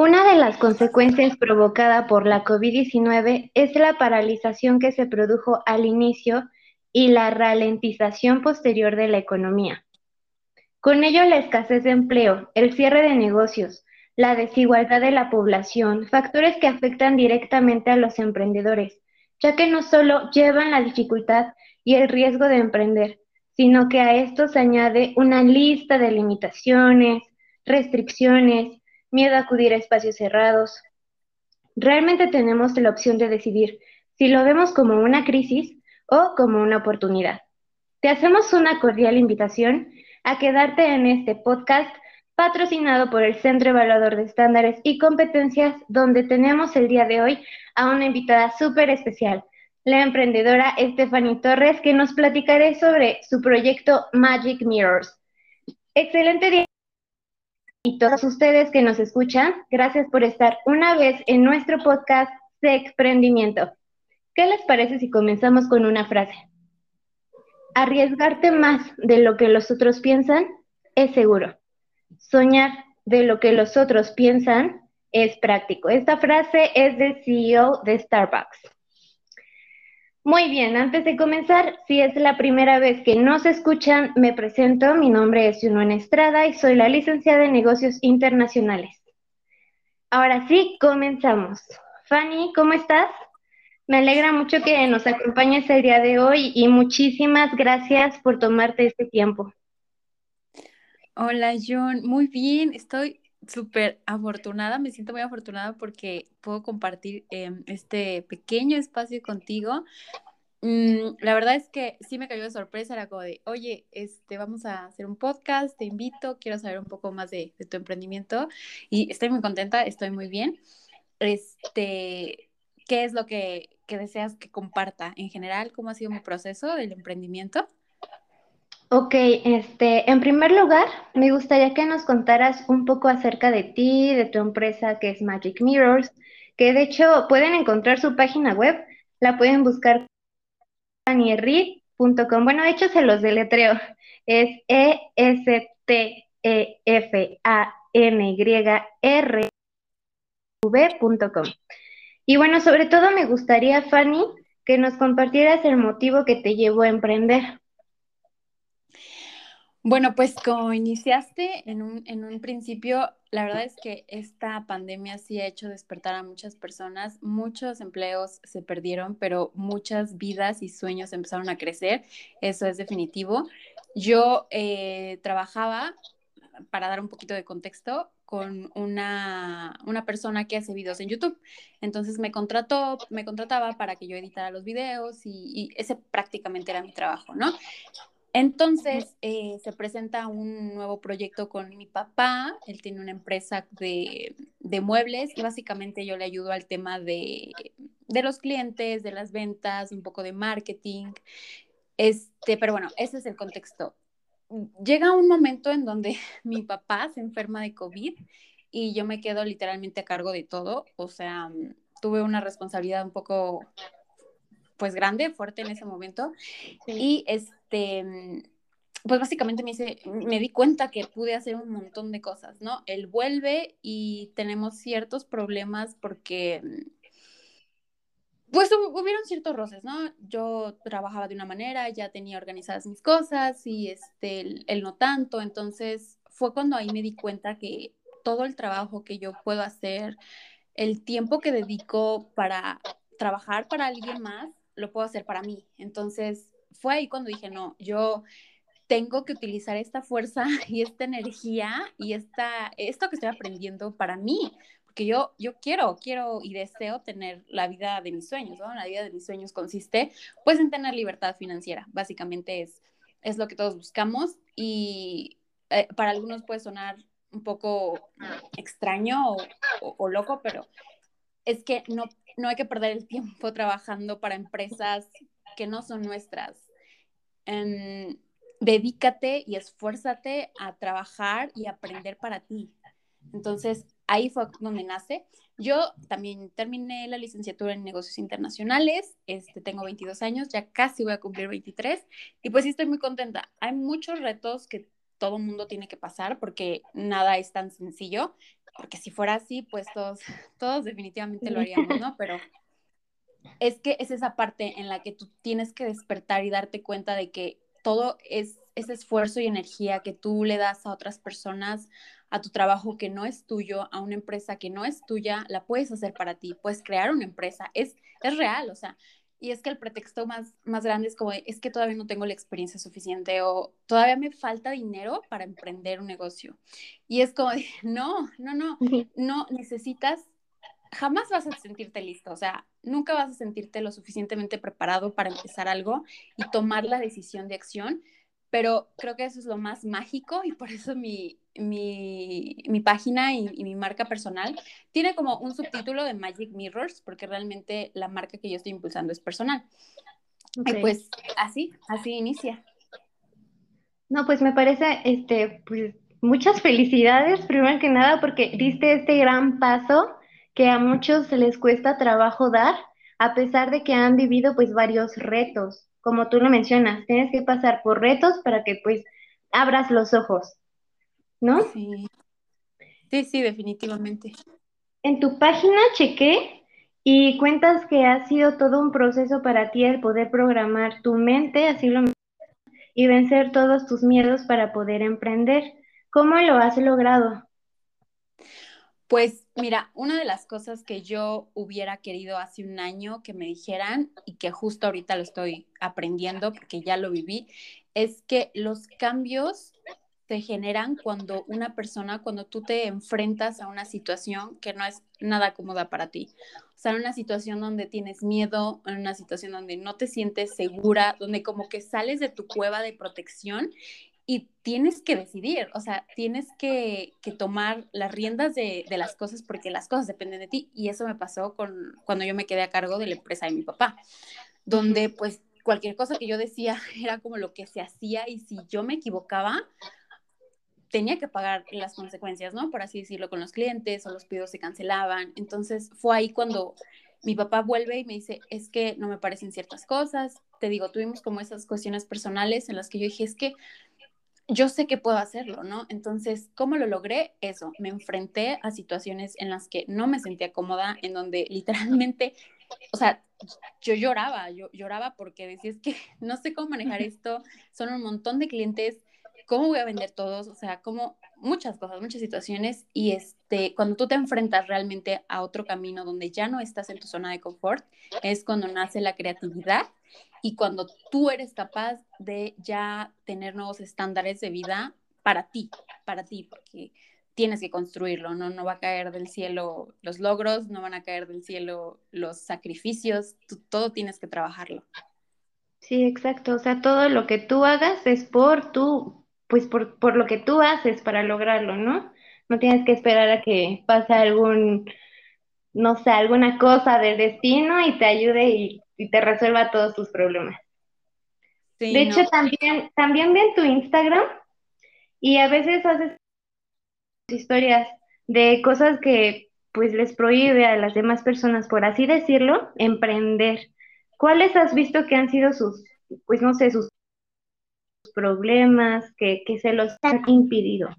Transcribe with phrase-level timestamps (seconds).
[0.00, 5.84] Una de las consecuencias provocada por la COVID-19 es la paralización que se produjo al
[5.84, 6.44] inicio
[6.90, 9.84] y la ralentización posterior de la economía.
[10.80, 13.84] Con ello, la escasez de empleo, el cierre de negocios,
[14.16, 18.98] la desigualdad de la población, factores que afectan directamente a los emprendedores,
[19.38, 21.48] ya que no solo llevan la dificultad
[21.84, 23.20] y el riesgo de emprender,
[23.54, 27.22] sino que a esto se añade una lista de limitaciones,
[27.66, 28.79] restricciones,
[29.10, 30.80] miedo a acudir a espacios cerrados.
[31.76, 33.78] Realmente tenemos la opción de decidir
[34.16, 37.40] si lo vemos como una crisis o como una oportunidad.
[38.00, 39.92] Te hacemos una cordial invitación
[40.24, 41.94] a quedarte en este podcast
[42.34, 47.44] patrocinado por el Centro Evaluador de Estándares y Competencias, donde tenemos el día de hoy
[47.74, 49.44] a una invitada súper especial,
[49.84, 55.18] la emprendedora Stephanie Torres, que nos platicará sobre su proyecto Magic Mirrors.
[55.94, 56.69] Excelente día
[57.82, 62.76] y todos ustedes que nos escuchan, gracias por estar una vez en nuestro podcast de
[62.76, 63.72] Emprendimiento.
[64.34, 66.34] ¿Qué les parece si comenzamos con una frase?
[67.74, 70.46] Arriesgarte más de lo que los otros piensan
[70.94, 71.56] es seguro.
[72.18, 72.70] Soñar
[73.06, 75.88] de lo que los otros piensan es práctico.
[75.88, 78.79] Esta frase es del CEO de Starbucks.
[80.22, 84.94] Muy bien, antes de comenzar, si es la primera vez que nos escuchan, me presento.
[84.94, 89.00] Mi nombre es Junón Estrada y soy la licenciada en negocios internacionales.
[90.10, 91.62] Ahora sí, comenzamos.
[92.04, 93.08] Fanny, ¿cómo estás?
[93.86, 98.86] Me alegra mucho que nos acompañes el día de hoy y muchísimas gracias por tomarte
[98.86, 99.54] este tiempo.
[101.14, 102.02] Hola, John.
[102.04, 108.76] Muy bien, estoy súper afortunada, me siento muy afortunada porque puedo compartir em, este pequeño
[108.76, 109.84] espacio contigo.
[110.62, 114.36] Mm, la verdad es que sí me cayó de sorpresa, era como de, oye, este,
[114.36, 118.48] vamos a hacer un podcast, te invito, quiero saber un poco más de, tu emprendimiento
[118.90, 120.60] y estoy muy contenta, estoy muy bien.
[121.18, 122.50] Este,
[122.86, 125.72] ¿qué es lo que, que deseas que comparta en general?
[125.72, 127.68] ¿Cómo ha sido mi proceso del emprendimiento?
[128.92, 134.12] Ok, este, en primer lugar, me gustaría que nos contaras un poco acerca de ti,
[134.16, 136.10] de tu empresa que es Magic Mirrors,
[136.56, 138.84] que de hecho pueden encontrar su página web,
[139.20, 140.08] la pueden buscar
[141.06, 142.44] fannyreed.com.
[142.44, 143.74] Bueno, de hecho se los deletreo,
[144.26, 148.64] es E S T E F A N Y
[149.02, 149.48] R
[150.64, 151.44] V.com.
[152.26, 154.24] Y bueno, sobre todo me gustaría, Fanny,
[154.64, 157.59] que nos compartieras el motivo que te llevó a emprender.
[159.82, 165.16] Bueno, pues como iniciaste en un, en un principio, la verdad es que esta pandemia
[165.16, 170.68] sí ha hecho despertar a muchas personas, muchos empleos se perdieron, pero muchas vidas y
[170.68, 172.04] sueños empezaron a crecer,
[172.42, 173.48] eso es definitivo.
[173.94, 175.94] Yo eh, trabajaba,
[176.68, 181.40] para dar un poquito de contexto, con una, una, persona que hace videos en YouTube.
[181.80, 186.70] Entonces me contrató, me contrataba para que yo editara los videos y, y, ese prácticamente
[186.70, 187.52] era mi trabajo, ¿no?
[188.32, 194.36] Entonces eh, se presenta un nuevo proyecto con mi papá, él tiene una empresa de,
[194.82, 197.52] muebles y básicamente yo le ayudo al tema de,
[198.08, 201.12] los clientes, de las ventas, un poco de marketing.
[201.96, 203.96] Este, pero bueno, ese es el contexto.
[204.84, 208.14] Llega un momento en donde mi papá se enferma de COVID
[208.70, 211.50] y yo me quedo literalmente a cargo de todo, o sea,
[212.00, 213.66] tuve una responsabilidad un poco
[214.80, 216.32] pues grande, fuerte en ese momento.
[216.86, 218.42] Y este, mm,
[219.04, 222.82] pues básicamente me, hice, me di cuenta que pude hacer un montón de cosas, ¿no?
[222.86, 227.10] Él vuelve y tenemos ciertos problemas porque, mm,
[228.50, 230.12] pues hubieron ciertos roces, ¿no?
[230.26, 235.42] Yo trabajaba de una manera, ya tenía organizadas mis cosas y este, él no tanto,
[235.42, 240.16] entonces fue cuando ahí me di cuenta que todo el trabajo que yo puedo hacer,
[240.74, 242.80] el tiempo que dedico para
[243.18, 245.66] trabajar para alguien más, lo puedo hacer para mí.
[245.78, 248.24] Entonces, fue ahí cuando dije, no, yo
[248.86, 254.16] tengo que utilizar esta fuerza y esta energía y esta, esto que estoy aprendiendo para
[254.16, 254.52] mí,
[254.84, 258.74] porque yo, yo quiero, quiero y deseo tener la vida de mis sueños, ¿no?
[258.74, 260.10] La vida de mis sueños consiste
[260.44, 262.82] pues en tener libertad financiera, básicamente es,
[263.22, 265.38] es lo que todos buscamos y
[265.70, 266.96] eh, para algunos puede sonar
[267.30, 268.10] un poco
[268.56, 269.46] extraño o,
[269.80, 270.66] o loco, pero
[271.44, 272.04] es que no,
[272.36, 275.10] no hay que perder el tiempo trabajando para empresas
[275.56, 276.70] que no son nuestras.
[277.46, 278.18] Em,
[278.60, 282.72] dedícate y esfuérzate a trabajar y aprender para ti.
[283.32, 285.26] Entonces, ahí fue donde nace.
[285.58, 291.12] Yo también terminé la licenciatura en negocios internacionales, este, tengo 22 años, ya casi voy
[291.12, 292.06] a cumplir 23
[292.42, 293.50] y pues sí estoy muy contenta.
[293.60, 294.88] Hay muchos retos que
[295.18, 298.34] todo mundo tiene que pasar porque nada es tan sencillo.
[298.76, 300.20] Porque si fuera así, pues todos,
[300.58, 302.16] todos definitivamente lo haríamos, ¿no?
[302.18, 302.38] Pero
[303.58, 307.14] es que es esa parte en la que tú tienes que despertar y darte cuenta
[307.14, 311.88] de que todo es ese esfuerzo y energía que tú le das a otras personas,
[312.30, 315.64] a tu trabajo que no es tuyo, a una empresa que no es tuya, la
[315.64, 318.96] puedes hacer para ti, puedes crear una empresa, es, es real, o sea,
[319.40, 322.26] y es que el pretexto más, más grande es como, es que todavía no tengo
[322.26, 326.58] la experiencia suficiente o todavía me falta dinero para emprender un negocio.
[327.08, 327.50] Y es como,
[327.82, 328.78] no, no, no,
[329.16, 330.20] no necesitas,
[330.92, 335.30] jamás vas a sentirte listo, o sea, nunca vas a sentirte lo suficientemente preparado para
[335.30, 336.04] empezar algo
[336.36, 338.02] y tomar la decisión de acción,
[338.50, 343.32] pero creo que eso es lo más mágico y por eso mi, mi, mi página
[343.32, 344.58] y, mi marca personal
[344.92, 349.12] tiene como un subtítulo de Magic Mirrors, porque realmente la marca que yo estoy impulsando
[349.12, 349.64] es personal.
[350.66, 352.64] Y pues así, así inicia.
[354.08, 359.60] No, pues me parece, este, pues muchas felicidades, primero que nada, porque diste este gran
[359.60, 360.08] paso
[360.54, 362.74] que a muchos se les cuesta trabajo dar,
[363.18, 365.89] a pesar de que han vivido pues varios retos.
[366.00, 369.04] Como tú lo mencionas, tienes que pasar por retos para que pues
[369.52, 370.60] abras los ojos.
[371.40, 371.62] ¿no?
[371.72, 372.06] Sí.
[373.10, 374.32] Sí, sí, definitivamente.
[375.02, 376.64] En tu página chequé
[377.02, 381.66] y cuentas que ha sido todo un proceso para ti el poder programar tu mente,
[381.66, 382.04] así lo
[382.94, 385.64] y vencer todos tus miedos para poder emprender.
[386.10, 387.44] ¿Cómo lo has logrado?
[389.10, 393.44] Pues mira, una de las cosas que yo hubiera querido hace un año que me
[393.44, 397.48] dijeran y que justo ahorita lo estoy aprendiendo porque ya lo viví,
[397.92, 399.72] es que los cambios
[400.28, 405.02] se generan cuando una persona, cuando tú te enfrentas a una situación que no es
[405.18, 406.28] nada cómoda para ti.
[406.76, 410.54] O sea, en una situación donde tienes miedo, en una situación donde no te sientes
[410.54, 413.72] segura, donde como que sales de tu cueva de protección
[414.30, 419.42] y tienes que decidir, o sea, tienes que, tomar las riendas de, de, las cosas
[419.42, 420.70] porque las cosas dependen de ti.
[420.72, 423.52] Y eso me pasó con, cuando yo me quedé a cargo de la empresa de
[423.52, 423.96] mi papá,
[424.64, 428.56] donde pues cualquier cosa que yo decía era como lo que se hacía y si
[428.68, 429.64] yo me equivocaba,
[430.92, 432.70] tenía que pagar las consecuencias, ¿no?
[432.70, 435.32] Por así decirlo, con los clientes o los pedidos se cancelaban.
[435.34, 436.76] Entonces fue ahí cuando
[437.24, 440.36] mi papá vuelve y me dice, es que no me parecen ciertas cosas.
[440.60, 443.56] Te digo, tuvimos como esas cuestiones personales en las que yo dije, es que
[444.50, 445.86] yo sé que puedo hacerlo, ¿no?
[445.88, 447.34] Entonces, ¿cómo lo logré?
[447.40, 452.34] Eso, me enfrenté a situaciones en las que no me sentía cómoda, en donde literalmente,
[452.92, 453.24] o sea,
[453.80, 457.42] yo lloraba, yo lloraba porque decía, es que no sé cómo manejar esto,
[457.72, 459.04] son un montón de clientes,
[459.46, 463.96] cómo voy a vender todos, o sea, como muchas cosas, muchas situaciones y este, cuando
[463.96, 467.40] tú te enfrentas realmente a otro camino donde ya no estás en tu zona de
[467.40, 467.84] confort,
[468.22, 469.86] es cuando nace la creatividad
[470.42, 475.70] y cuando tú eres capaz de ya tener nuevos estándares de vida para ti,
[476.04, 476.92] para ti, porque
[477.34, 478.50] tienes que construirlo, ¿no?
[478.50, 482.40] No va a caer del cielo los logros, no van a caer del cielo los
[482.40, 483.36] sacrificios,
[483.68, 484.84] todo tienes que trabajarlo.
[485.78, 486.54] Sí, exacto.
[486.54, 489.20] O sea, todo lo que tú hagas es por tu
[489.50, 492.12] pues por, por lo que tú haces para lograrlo, ¿no?
[492.48, 494.88] No tienes que esperar a que pase algún,
[495.72, 500.60] no sé, alguna cosa del destino y te ayude y, te resuelva todos tus problemas.
[501.78, 504.24] de hecho, también, también ven tu Instagram
[505.20, 506.16] y a veces haces
[507.28, 507.88] historias
[508.26, 513.70] de cosas que pues les prohíbe a las demás personas, por así decirlo, emprender.
[514.16, 515.84] ¿Cuáles has visto que han sido sus,
[516.26, 516.88] pues no sé, sus
[518.14, 520.90] problemas que, se los han impedido?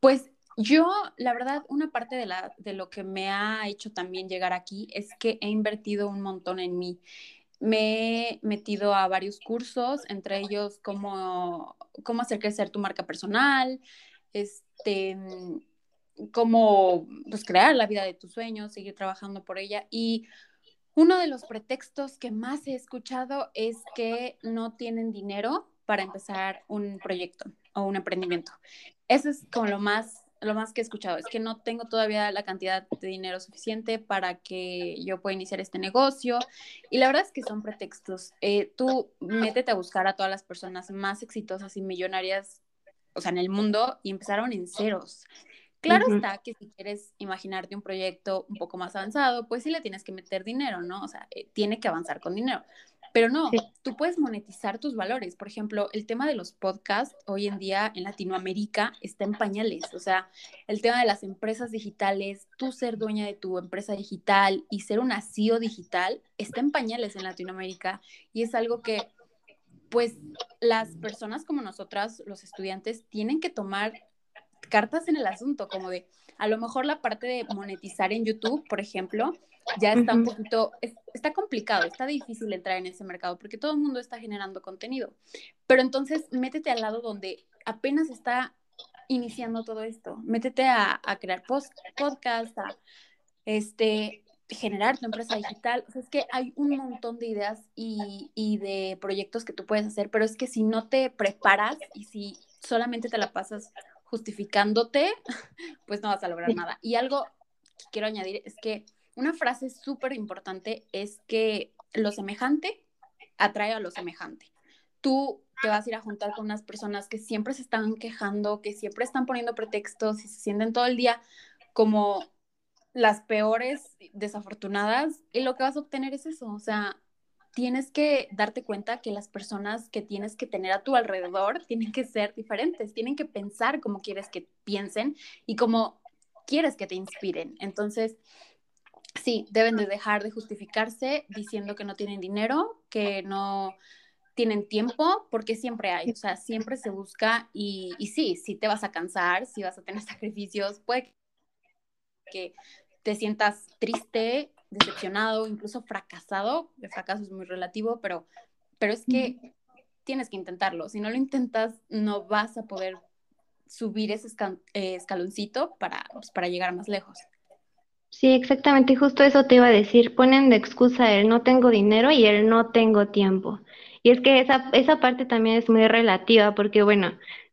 [0.00, 4.28] Pues yo, la verdad, una parte de, la, de lo que me ha hecho también
[4.28, 7.00] llegar aquí es que he invertido un montón en mí.
[7.60, 13.80] Me he metido a varios cursos, entre ellos cómo, cómo hacer crecer tu marca personal,
[14.32, 15.16] este,
[16.32, 19.86] cómo pues, crear la vida de tus sueños, seguir trabajando por ella.
[19.90, 20.26] Y
[20.94, 26.64] uno de los pretextos que más he escuchado es que no tienen dinero para empezar
[26.68, 28.52] un proyecto o un emprendimiento.
[29.08, 32.30] Eso es como lo más, lo más que he escuchado, es que no tengo todavía
[32.32, 36.38] la cantidad de dinero suficiente para que yo pueda iniciar este negocio.
[36.90, 38.32] Y la verdad es que son pretextos.
[38.40, 42.60] Eh, tú métete a buscar a todas las personas más exitosas y millonarias,
[43.14, 45.24] o sea, en el mundo, y empezaron en ceros.
[45.80, 49.80] Claro está que si quieres imaginarte un proyecto un poco más avanzado, pues sí le
[49.80, 51.02] tienes que meter dinero, ¿no?
[51.02, 52.62] O sea, eh, tiene que avanzar con dinero.
[53.12, 53.50] Pero no,
[53.82, 55.36] tú puedes monetizar tus valores.
[55.36, 59.92] Por ejemplo, el tema de los podcasts hoy en día en Latinoamérica está en pañales.
[59.94, 60.30] O sea,
[60.66, 64.98] el tema de las empresas digitales, tú ser dueña de tu empresa digital y ser
[64.98, 68.00] una CEO digital, está en pañales en Latinoamérica.
[68.32, 69.08] Y es algo que,
[69.90, 70.14] pues,
[70.60, 73.92] las personas como nosotras, los estudiantes, tienen que tomar
[74.70, 76.08] cartas en el asunto, como de,
[76.38, 79.32] a lo mejor la parte de monetizar en YouTube, por ejemplo,
[79.80, 80.72] ya está un poquito,
[81.14, 85.12] está complicado, está difícil entrar en ese mercado porque todo el mundo está generando contenido.
[85.66, 88.54] Pero entonces métete al lado donde apenas está
[89.08, 90.16] iniciando todo esto.
[90.24, 92.76] Métete a, crear post, podcast, a
[93.44, 95.84] este, generar tu empresa digital.
[95.88, 99.66] O sea, es que hay un montón de ideas y, y, de proyectos que tú
[99.66, 103.72] puedes hacer, pero es que si no te preparas y si solamente te la pasas
[104.12, 105.10] justificándote,
[105.86, 106.78] pues no vas a lograr nada.
[106.82, 107.24] Y algo
[107.78, 112.84] que quiero añadir es que una frase súper importante es que lo semejante
[113.38, 114.52] atrae a lo semejante.
[115.00, 118.60] Tú te vas a ir a juntar con unas personas que siempre se están quejando,
[118.60, 121.22] que siempre están poniendo pretextos y se sienten todo el día
[121.72, 122.30] como
[122.92, 127.00] las peores desafortunadas y lo que vas a obtener es eso, o sea,
[127.54, 131.92] tienes que darte cuenta que las personas que tienes que tener a tu alrededor tienen
[131.92, 135.16] que ser diferentes, tienen que pensar como quieres que piensen
[135.46, 136.00] y como
[136.46, 137.56] quieres que te inspiren.
[137.60, 138.16] Entonces,
[139.22, 143.74] sí, deben de dejar de justificarse diciendo que no tienen dinero, que no
[144.34, 148.82] tienen tiempo, porque siempre hay, o sea, siempre se busca y, sí, sí te vas
[148.82, 151.14] a cansar, sí vas a tener sacrificios, puede
[152.30, 152.54] que
[153.02, 158.26] te sientas triste, decepcionado, incluso fracasado, el fracaso es muy relativo, pero,
[158.78, 159.54] pero es que
[160.04, 162.96] tienes que intentarlo, si no lo intentas no vas a poder
[163.66, 164.28] subir ese
[164.74, 167.18] eh, escaloncito para, pues, para llegar más lejos.
[168.10, 170.14] Sí, exactamente, justo eso te iba a decir.
[170.14, 173.60] Ponen de excusa el no tengo dinero y el no tengo tiempo.
[174.02, 177.12] Y es que esa, esa parte también es muy relativa porque, bueno,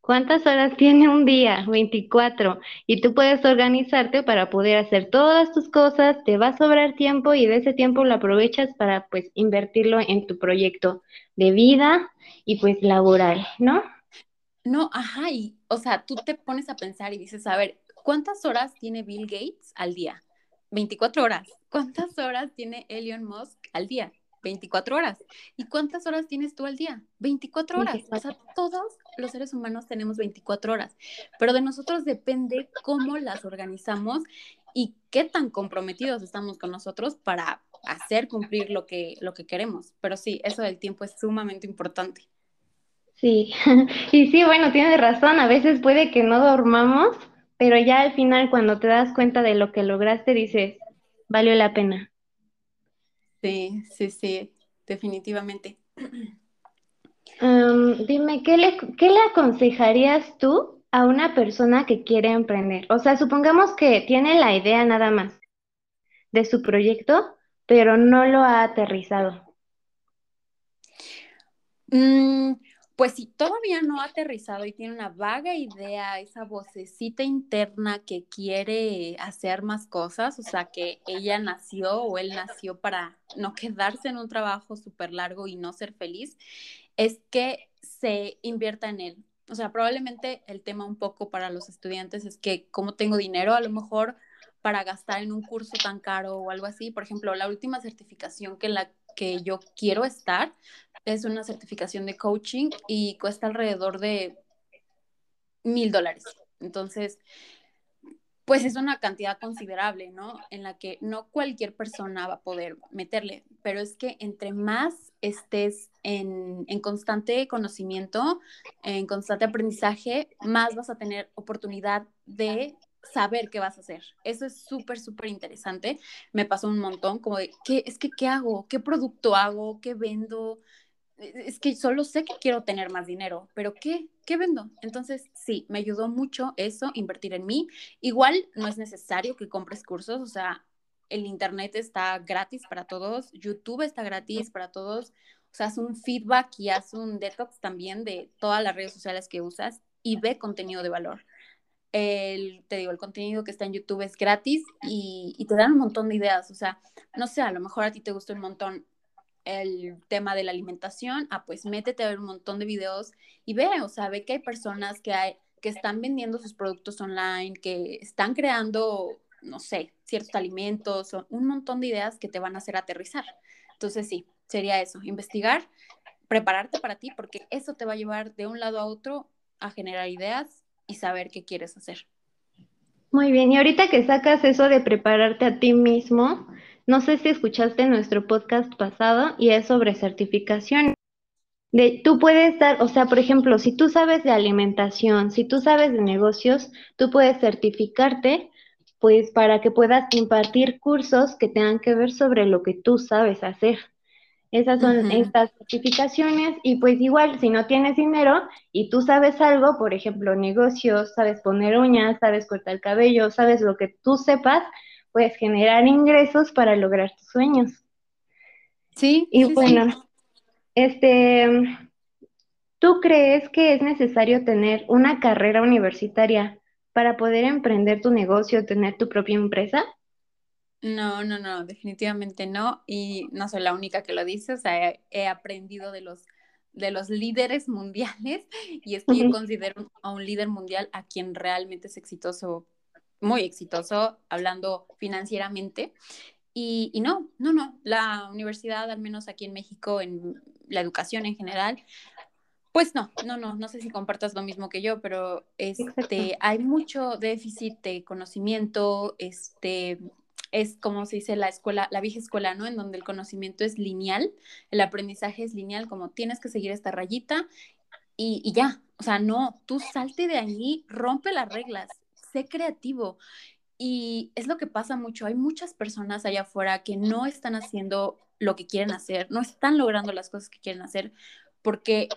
[0.10, 1.64] ¿cuántas horas tiene un día?
[1.68, 2.60] 24.
[2.88, 7.36] Y tú puedes organizarte para poder hacer todas tus cosas, te va a sobrar tiempo
[7.36, 11.04] y de ese tiempo lo aprovechas para, pues, invertirlo en tu proyecto
[11.36, 12.10] de vida
[12.44, 13.84] y, pues, laboral, ¿no?
[14.64, 18.46] No, ajá, y, o sea, tú te pones a pensar y dices, a ver, ¿cuántas
[18.46, 20.24] horas tiene Bill Gates al día?
[20.72, 21.48] 24 horas.
[21.70, 24.12] ¿Cuántas horas tiene Elon Musk al día?
[24.42, 25.24] 24 horas.
[25.58, 27.02] ¿Y cuántas horas tienes tú al día?
[27.20, 27.98] 24 horas.
[28.12, 30.96] O sea, todos los seres humanos tenemos 24 horas,
[31.38, 34.24] pero de nosotros depende cómo las organizamos
[34.74, 39.94] y qué tan comprometidos estamos con nosotros para hacer cumplir lo que, lo que queremos.
[40.02, 42.28] Pero sí, eso del tiempo es sumamente importante.
[43.16, 43.52] Sí,
[44.12, 47.18] y sí, bueno, tienes razón, a veces puede que no dormamos
[47.60, 50.78] pero ya al final cuando te das cuenta de lo que lograste dices,
[51.28, 52.10] valió la pena.
[53.42, 54.54] Sí, sí, sí,
[54.86, 55.78] definitivamente.
[58.08, 62.86] dime, ¿qué le, ¿qué le aconsejarías tú a una persona que quiere emprender?
[62.90, 65.40] O sea, supongamos que tiene la idea nada más
[66.32, 69.56] de su proyecto, pero no lo ha aterrizado.
[71.92, 72.54] Mm,
[73.00, 78.26] pues si todavía no ha aterrizado y tiene una vaga idea, esa vocecita interna que
[78.26, 84.10] quiere hacer más cosas, o sea, que ella nació o él nació para no quedarse
[84.10, 86.38] en un trabajo súper largo y no ser feliz,
[86.98, 89.24] es que se invierta en él.
[89.50, 93.54] O sea, probablemente el tema un poco para los estudiantes es que como tengo dinero,
[93.56, 94.18] a lo mejor
[94.62, 96.92] para gastar en un curso tan caro o algo así.
[96.92, 100.54] Por ejemplo, la última certificación que la que yo quiero estar
[101.14, 104.38] es una certificación de coaching y cuesta alrededor de
[105.64, 106.24] mil dólares.
[106.60, 107.18] Entonces,
[108.46, 110.40] pues es una cantidad considerable, ¿no?
[110.50, 115.14] En la que no cualquier persona va a poder meterle, pero es que entre más
[115.22, 118.40] estés en, en, constante conocimiento,
[118.84, 122.76] en constante aprendizaje, más vas a tener oportunidad de
[123.14, 124.04] saber qué vas a hacer.
[124.24, 126.00] Eso es súper, súper interesante.
[126.34, 128.68] Me pasó un montón, como de, ¿qué, es que, ¿qué hago?
[128.68, 129.80] ¿Qué producto hago?
[129.82, 130.60] ¿Qué vendo?
[131.20, 134.08] E, es que solo sé que quiero tener más dinero, pero ¿qué?
[134.26, 134.70] ¿Qué vendo?
[134.82, 137.68] Entonces, sí, me ayudó mucho eso, invertir en mí.
[138.02, 140.66] Igual no es necesario que compres cursos, o sea,
[141.10, 145.12] el Internet está gratis para todos, YouTube está gratis para todos,
[145.52, 149.28] o sea, haz un feedback y haz un detox también de todas las redes sociales
[149.28, 151.26] que usas y ve contenido de valor
[151.92, 155.74] el, te digo, el contenido que está en YouTube es gratis y, y, te dan
[155.74, 156.52] un montón de ideas.
[156.52, 156.80] O sea,
[157.18, 158.86] no sé, a lo mejor a ti te gusta un montón
[159.50, 163.12] el tema de la alimentación, ah, pues métete a ver un montón de videos
[163.46, 167.02] y ve, o sea, ve que hay personas que, hay, que están vendiendo sus productos
[167.02, 172.56] online, que están creando, no sé, ciertos alimentos, un montón de ideas que te van
[172.56, 173.26] a hacer aterrizar.
[173.74, 175.64] Entonces, sí, sería eso, investigar,
[176.28, 179.30] prepararte para ti, porque eso te va a llevar de un lado a otro
[179.60, 182.08] a generar ideas y saber qué quieres hacer.
[183.12, 186.48] Muy bien, y ahorita que sacas eso de prepararte a ti mismo,
[186.90, 190.96] no sé si escuchaste nuestro podcast pasado y es sobre certificación.
[191.72, 195.62] De, tú puedes dar, o sea, por ejemplo, si tú sabes de alimentación, si tú
[195.62, 198.50] sabes de negocios, tú puedes certificarte,
[198.98, 203.44] pues para que puedas impartir cursos que tengan que ver sobre lo que tú sabes
[203.44, 203.78] hacer.
[204.52, 208.42] Esas son estas certificaciones y pues igual, si no tienes dinero
[208.72, 213.62] y tú sabes algo, por ejemplo, negocios, sabes poner uñas, sabes cortar el cabello, sabes
[213.62, 214.64] lo que tú sepas,
[215.12, 217.72] puedes generar ingresos para lograr tus sueños.
[218.96, 219.28] Sí.
[219.32, 220.10] Y bueno,
[220.76, 221.48] este,
[222.80, 226.60] ¿tú crees que es necesario tener una carrera universitaria
[226.94, 229.86] para poder emprender tu negocio, tener tu propia empresa?
[230.82, 232.84] No, no, no, definitivamente no.
[232.88, 236.26] Y no soy la única que lo dice, o sea, he, aprendido de los,
[236.74, 238.48] de los líderes mundiales
[238.84, 242.66] y es que yo considero a un líder mundial a quien realmente es exitoso,
[243.22, 245.94] muy exitoso, hablando financieramente.
[246.54, 251.26] Y, y, no, no, no, la universidad, al menos aquí en México, en la educación
[251.26, 251.84] en general,
[252.72, 256.60] pues no, no, no, no sé si compartas lo mismo que yo, pero este, hay
[256.60, 260.00] mucho déficit de conocimiento, este,
[260.52, 262.68] es como se dice la escuela, la vieja escuela, ¿no?
[262.68, 264.32] En donde el conocimiento es lineal,
[264.72, 267.48] el aprendizaje es lineal, como tienes que seguir esta rayita
[268.16, 271.90] y, y ya, o sea, no, tú salte de allí, rompe las reglas,
[272.32, 273.18] sé creativo.
[273.78, 278.20] Y es lo que pasa mucho, hay muchas personas allá afuera que no están haciendo
[278.38, 281.14] lo que quieren hacer, no están logrando las cosas que quieren hacer
[281.62, 282.10] porque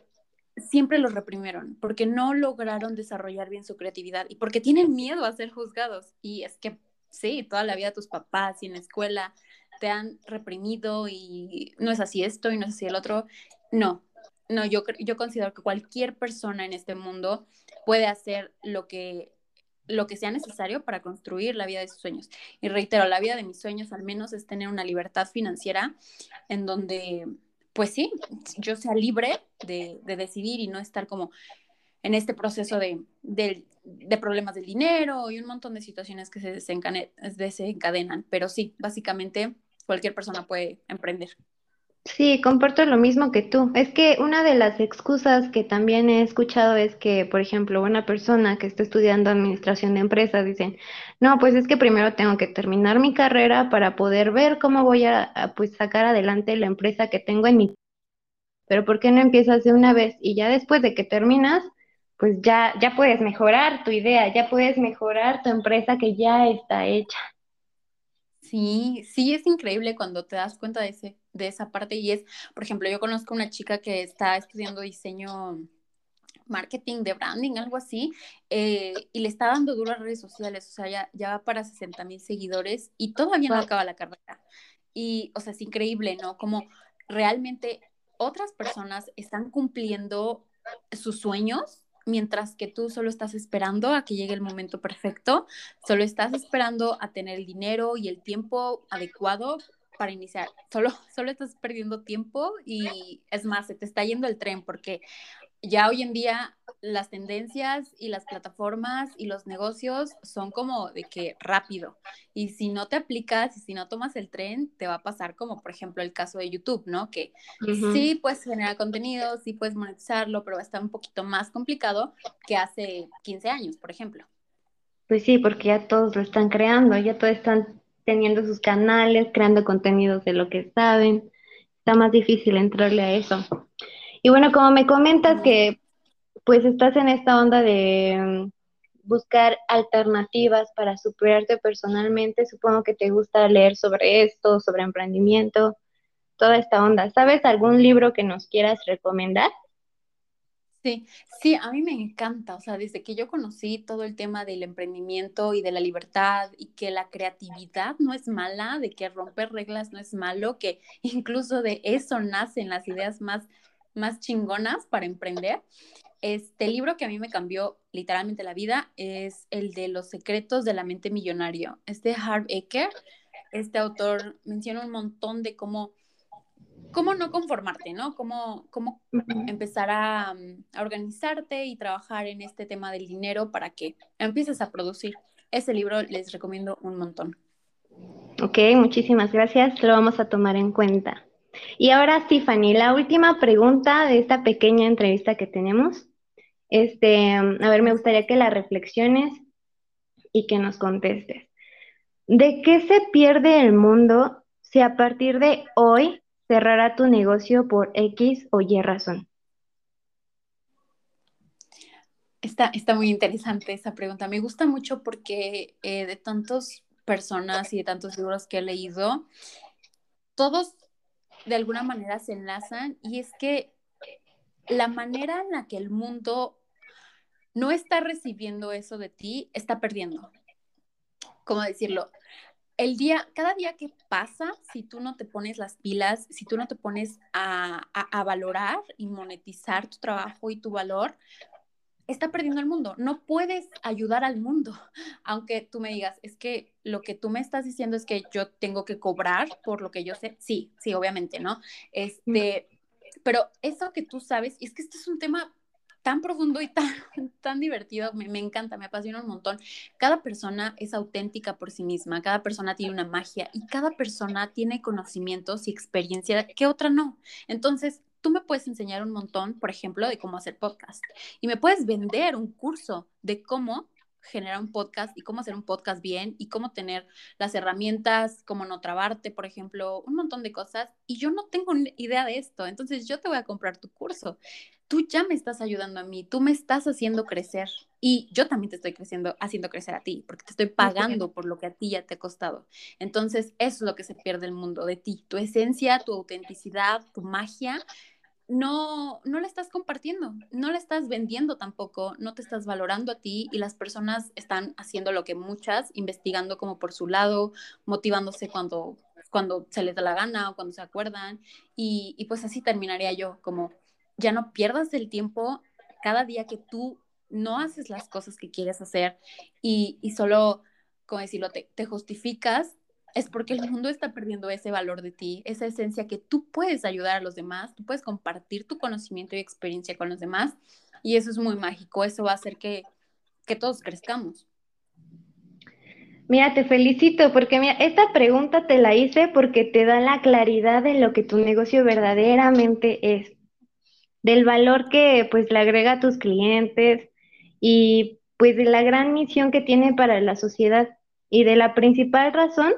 [0.57, 5.33] siempre los reprimieron, porque no lograron desarrollar bien su creatividad y porque tienen miedo a
[5.33, 6.15] ser juzgados.
[6.21, 6.79] Y es que
[7.11, 9.35] sí, toda la vida tus papás y en la escuela
[9.81, 13.27] te han reprimido y no es así esto y no es así el otro.
[13.71, 14.03] No,
[14.49, 17.47] no, yo, yo considero que cualquier persona en este mundo
[17.87, 19.33] puede hacer lo que,
[19.87, 22.31] lo que sea necesario para construir la vida de sus sueños.
[22.61, 25.95] Y reitero, la vida de mis sueños al menos es tener una libertad financiera
[26.49, 27.27] en donde,
[27.73, 28.13] pues sí,
[28.59, 31.31] yo sea libre de, de decidir y no estar como
[32.03, 33.05] en este proceso de,
[34.21, 38.25] problemas del dinero y un montón de situaciones que se desencadenan.
[38.29, 39.55] Pero sí, básicamente
[39.87, 41.37] cualquier persona puede emprender.
[42.05, 43.71] Sí, comparto lo mismo que tú.
[43.75, 48.07] Es que una de las excusas que también he escuchado es que, por ejemplo, una
[48.07, 50.77] persona que está estudiando administración de empresas dicen,
[51.21, 55.05] no, pues es que primero tengo que terminar mi carrera para poder ver cómo voy
[55.05, 57.75] a, a pues sacar adelante la empresa que tengo en mi...
[58.69, 61.65] Pero ¿por qué no empiezas de una vez y ya después de que terminas,
[62.19, 66.87] pues ya, ya puedes mejorar tu idea, ya puedes mejorar tu empresa que ya está
[66.87, 67.19] hecha.
[68.43, 72.25] Sí, sí, es increíble cuando te das cuenta de, ese, de esa parte y es,
[72.55, 75.61] por ejemplo, yo conozco una chica que está estudiando diseño
[76.49, 78.13] marketing de branding, algo así,
[78.51, 81.65] eh, y le está dando duro a redes sociales, o sea, ya, ya va para
[81.65, 84.41] 60 mil seguidores y todavía no acaba la carrera.
[84.93, 86.37] Y, o sea, es increíble, ¿no?
[86.37, 86.69] Como
[87.09, 87.81] realmente
[88.19, 90.45] otras personas están cumpliendo
[90.91, 95.47] sus sueños mientras que tú solo estás esperando a que llegue el momento perfecto,
[95.87, 99.59] solo estás esperando a tener el dinero y el tiempo adecuado
[99.99, 100.49] para iniciar.
[100.73, 105.01] Solo, solo estás perdiendo tiempo y es más, se te está yendo el tren porque
[105.63, 111.05] ya hoy en día las tendencias y las plataformas y los negocios son como de
[111.05, 111.97] que rápido.
[112.35, 115.37] Y si no te aplicas y si no tomas el tren, te va a pasar
[115.37, 117.11] como por ejemplo el caso de YouTube, ¿no?
[117.11, 117.33] Que
[117.93, 122.15] sí puedes generar contenido, sí puedes monetizarlo, pero va a estar un poquito más complicado
[122.47, 124.27] que hace 15 años, por ejemplo.
[125.07, 129.65] Pues sí, porque ya todos lo están creando, ya todos están teniendo sus canales, creando
[129.65, 131.31] contenidos de lo que saben.
[131.79, 133.69] Está más difícil entrarle a eso.
[134.23, 135.81] Y bueno, como me comentas que
[136.45, 138.51] pues estás en esta onda de mm,
[139.05, 145.77] buscar alternativas para superarte personalmente, supongo que te gusta leer sobre esto, sobre emprendimiento,
[146.37, 147.11] toda esta onda.
[147.11, 149.51] ¿Sabes algún libro que nos quieras recomendar?
[150.85, 151.07] Sí,
[151.41, 154.65] sí, a mí me encanta, o sea, desde que yo conocí todo el tema del
[154.65, 159.53] emprendimiento y de la libertad y que la creatividad no es mala, de que romper
[159.53, 163.47] reglas no es malo, que incluso de eso nacen las ideas más
[163.95, 165.63] más chingonas para emprender.
[166.21, 170.65] Este libro que a mí me cambió literalmente la vida es el de Los secretos
[170.65, 171.81] de la mente millonario.
[171.85, 172.91] Es de Harv Eker.
[173.51, 175.93] Este autor menciona un montón de cómo,
[176.93, 178.15] cómo no conformarte, ¿no?
[178.15, 179.03] Cómo, cómo
[179.49, 184.71] empezar a, a organizarte y trabajar en este tema del dinero para que empieces a
[184.71, 185.15] producir.
[185.51, 187.37] Ese libro les recomiendo un montón.
[188.41, 189.83] Ok, muchísimas gracias.
[189.83, 191.27] Lo vamos a tomar en cuenta.
[191.79, 196.07] Y ahora, Tiffany, la última pregunta de esta pequeña entrevista que tenemos.
[196.71, 199.33] Este, a ver, me gustaría que la reflexiones
[200.33, 201.49] y que nos contestes.
[202.27, 207.91] ¿De qué se pierde el mundo si a partir de hoy cerrará tu negocio por
[207.95, 209.29] X o Y razón?
[212.41, 214.27] Está, está muy interesante esa pregunta.
[214.29, 219.27] Me gusta mucho porque eh, de tantas personas y de tantos libros que he leído,
[220.35, 220.75] todos
[221.47, 223.73] de alguna manera se enlazan y es que
[224.69, 226.59] la manera en la que el mundo
[227.55, 230.31] no está recibiendo eso de ti, está perdiendo.
[231.45, 232.11] ¿Cómo decirlo?
[232.77, 236.57] El día, cada día que pasa, si tú no te pones las pilas, si tú
[236.57, 241.17] no te pones a, a valorar y monetizar tu trabajo y tu valor,
[242.13, 242.95] está perdiendo el mundo.
[242.99, 244.79] No puedes ayudar al mundo,
[245.25, 248.49] aunque tú me digas, es que lo que tú me estás diciendo es que yo
[248.49, 250.37] tengo que cobrar por lo que yo sé.
[250.39, 251.61] Sí, sí, obviamente, ¿no?
[251.93, 252.69] Este,
[253.23, 255.53] pero eso que tú sabes, y es que este es un tema
[256.03, 256.87] tan profundo y tan,
[257.41, 259.59] tan divertido, me, me, encanta, me apasiona un montón.
[259.99, 264.53] Cada persona es auténtica por sí misma, cada persona tiene una magia y cada persona
[264.53, 267.19] tiene conocimientos y experiencia que otra no.
[267.47, 271.05] Entonces, tú me puedes enseñar un montón, por ejemplo, de cómo hacer podcast
[271.41, 273.91] y me puedes vender un curso de cómo
[274.23, 277.07] generar un podcast y cómo hacer un podcast bien y cómo tener
[277.39, 280.91] las herramientas, cómo no trabarte, por ejemplo, un montón de cosas.
[281.07, 284.39] Y yo no tengo idea de esto, entonces yo te voy a comprar tu curso.
[284.89, 288.69] Tú ya me estás ayudando a mí, tú me estás haciendo crecer y yo también
[288.69, 291.71] te estoy creciendo, haciendo crecer a ti, porque te estoy pagando por lo que a
[291.71, 292.67] ti ya te ha costado.
[292.99, 297.03] Entonces, eso es lo que se pierde el mundo de ti, tu esencia, tu autenticidad,
[297.15, 297.83] tu magia
[298.49, 303.21] no, no la estás compartiendo, no la estás vendiendo tampoco, no te estás valorando a
[303.21, 307.53] ti y las personas están haciendo lo que muchas, investigando como por su lado,
[307.87, 308.97] motivándose cuando,
[309.31, 311.41] cuando se les da la gana o cuando se acuerdan.
[311.77, 313.73] Y, y pues así terminaría yo, como
[314.17, 315.63] ya no pierdas el tiempo
[316.03, 316.99] cada día que tú
[317.31, 319.19] no haces las cosas que quieres hacer
[319.63, 320.63] y, y solo,
[321.07, 322.77] como decirlo, te, te justificas
[323.15, 326.85] es porque el mundo está perdiendo ese valor de ti, esa esencia que tú puedes
[326.85, 330.57] ayudar a los demás, tú puedes compartir tu conocimiento y experiencia con los demás
[331.03, 332.83] y eso es muy mágico, eso va a hacer que,
[333.47, 334.47] que todos crezcamos.
[336.29, 340.83] Mira, te felicito porque mira, esta pregunta te la hice porque te da la claridad
[340.83, 343.33] de lo que tu negocio verdaderamente es,
[344.23, 347.11] del valor que pues le agrega a tus clientes
[347.61, 350.89] y pues de la gran misión que tiene para la sociedad
[351.29, 352.73] y de la principal razón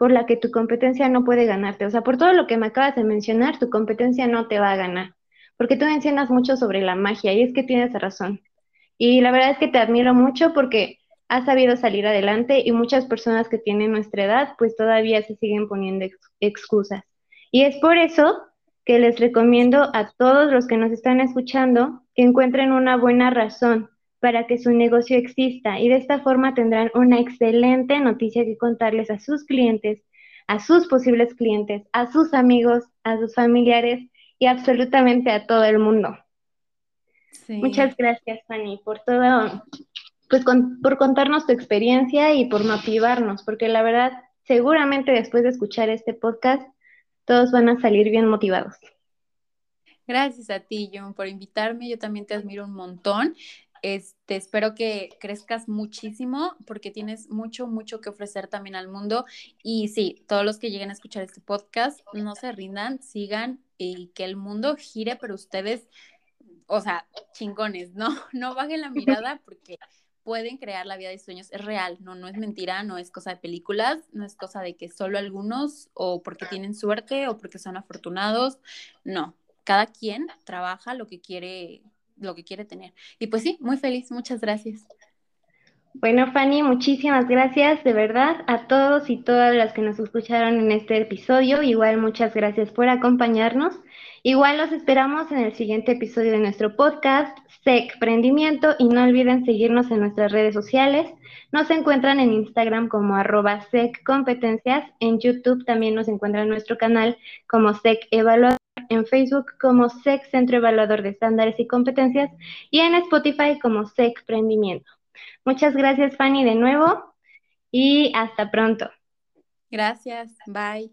[0.00, 1.84] por la que tu competencia no puede ganarte.
[1.84, 4.72] O sea, por todo lo que me acabas de mencionar, tu competencia no te va
[4.72, 5.12] a ganar.
[5.58, 8.40] Porque tú mencionas mucho sobre la magia y es que tienes razón.
[8.96, 13.04] Y la verdad es que te admiro mucho porque has sabido salir adelante y muchas
[13.04, 16.06] personas que tienen nuestra edad pues todavía se siguen poniendo
[16.40, 17.02] excusas.
[17.50, 18.40] Y es por eso
[18.86, 23.90] que les recomiendo a todos los que nos están escuchando que encuentren una buena razón
[24.20, 29.10] para que su negocio exista y de esta forma tendrán una excelente noticia que contarles
[29.10, 30.02] a sus clientes,
[30.46, 35.78] a sus posibles clientes, a sus amigos, a sus familiares y absolutamente a todo el
[35.78, 36.16] mundo.
[37.48, 39.64] Muchas gracias, Fanny, por todo,
[40.28, 40.44] pues
[40.82, 44.12] por contarnos tu experiencia y por motivarnos, porque la verdad,
[44.44, 46.62] seguramente después de escuchar este podcast,
[47.24, 48.76] todos van a salir bien motivados.
[50.06, 51.88] Gracias a ti, John, por invitarme.
[51.88, 53.36] Yo también te admiro un montón.
[53.82, 59.24] Este, espero que crezcas muchísimo porque tienes mucho, mucho que ofrecer también al mundo.
[59.62, 64.08] Y sí, todos los que lleguen a escuchar este podcast, no se rindan, sigan y
[64.08, 65.88] que el mundo gire, pero ustedes,
[66.66, 68.08] o sea, chingones, ¿no?
[68.32, 69.78] No bajen la mirada porque
[70.22, 71.48] pueden crear la vida de sueños.
[71.50, 74.76] Es real, no, no es mentira, no es cosa de películas, no es cosa de
[74.76, 78.58] que solo algunos o porque tienen suerte o porque son afortunados.
[79.04, 81.82] No, cada quien trabaja lo que quiere
[82.20, 82.92] lo que quiere tener.
[83.18, 84.86] Y pues sí, muy feliz, muchas gracias.
[85.92, 90.70] Bueno, Fanny, muchísimas gracias de verdad a todos y todas las que nos escucharon en
[90.70, 91.62] este episodio.
[91.62, 93.74] Igual muchas gracias por acompañarnos.
[94.22, 99.44] Igual los esperamos en el siguiente episodio de nuestro podcast, SEC Prendimiento, y no olviden
[99.44, 101.10] seguirnos en nuestras redes sociales.
[101.50, 106.78] Nos encuentran en Instagram como arroba SEC Competencias, en YouTube también nos encuentran en nuestro
[106.78, 112.30] canal como SEC Evaluador en Facebook como SEC Centro Evaluador de Estándares y Competencias
[112.70, 114.90] y en Spotify como SEC Prendimiento.
[115.44, 117.14] Muchas gracias Fanny de nuevo
[117.70, 118.90] y hasta pronto.
[119.70, 120.90] Gracias, bye.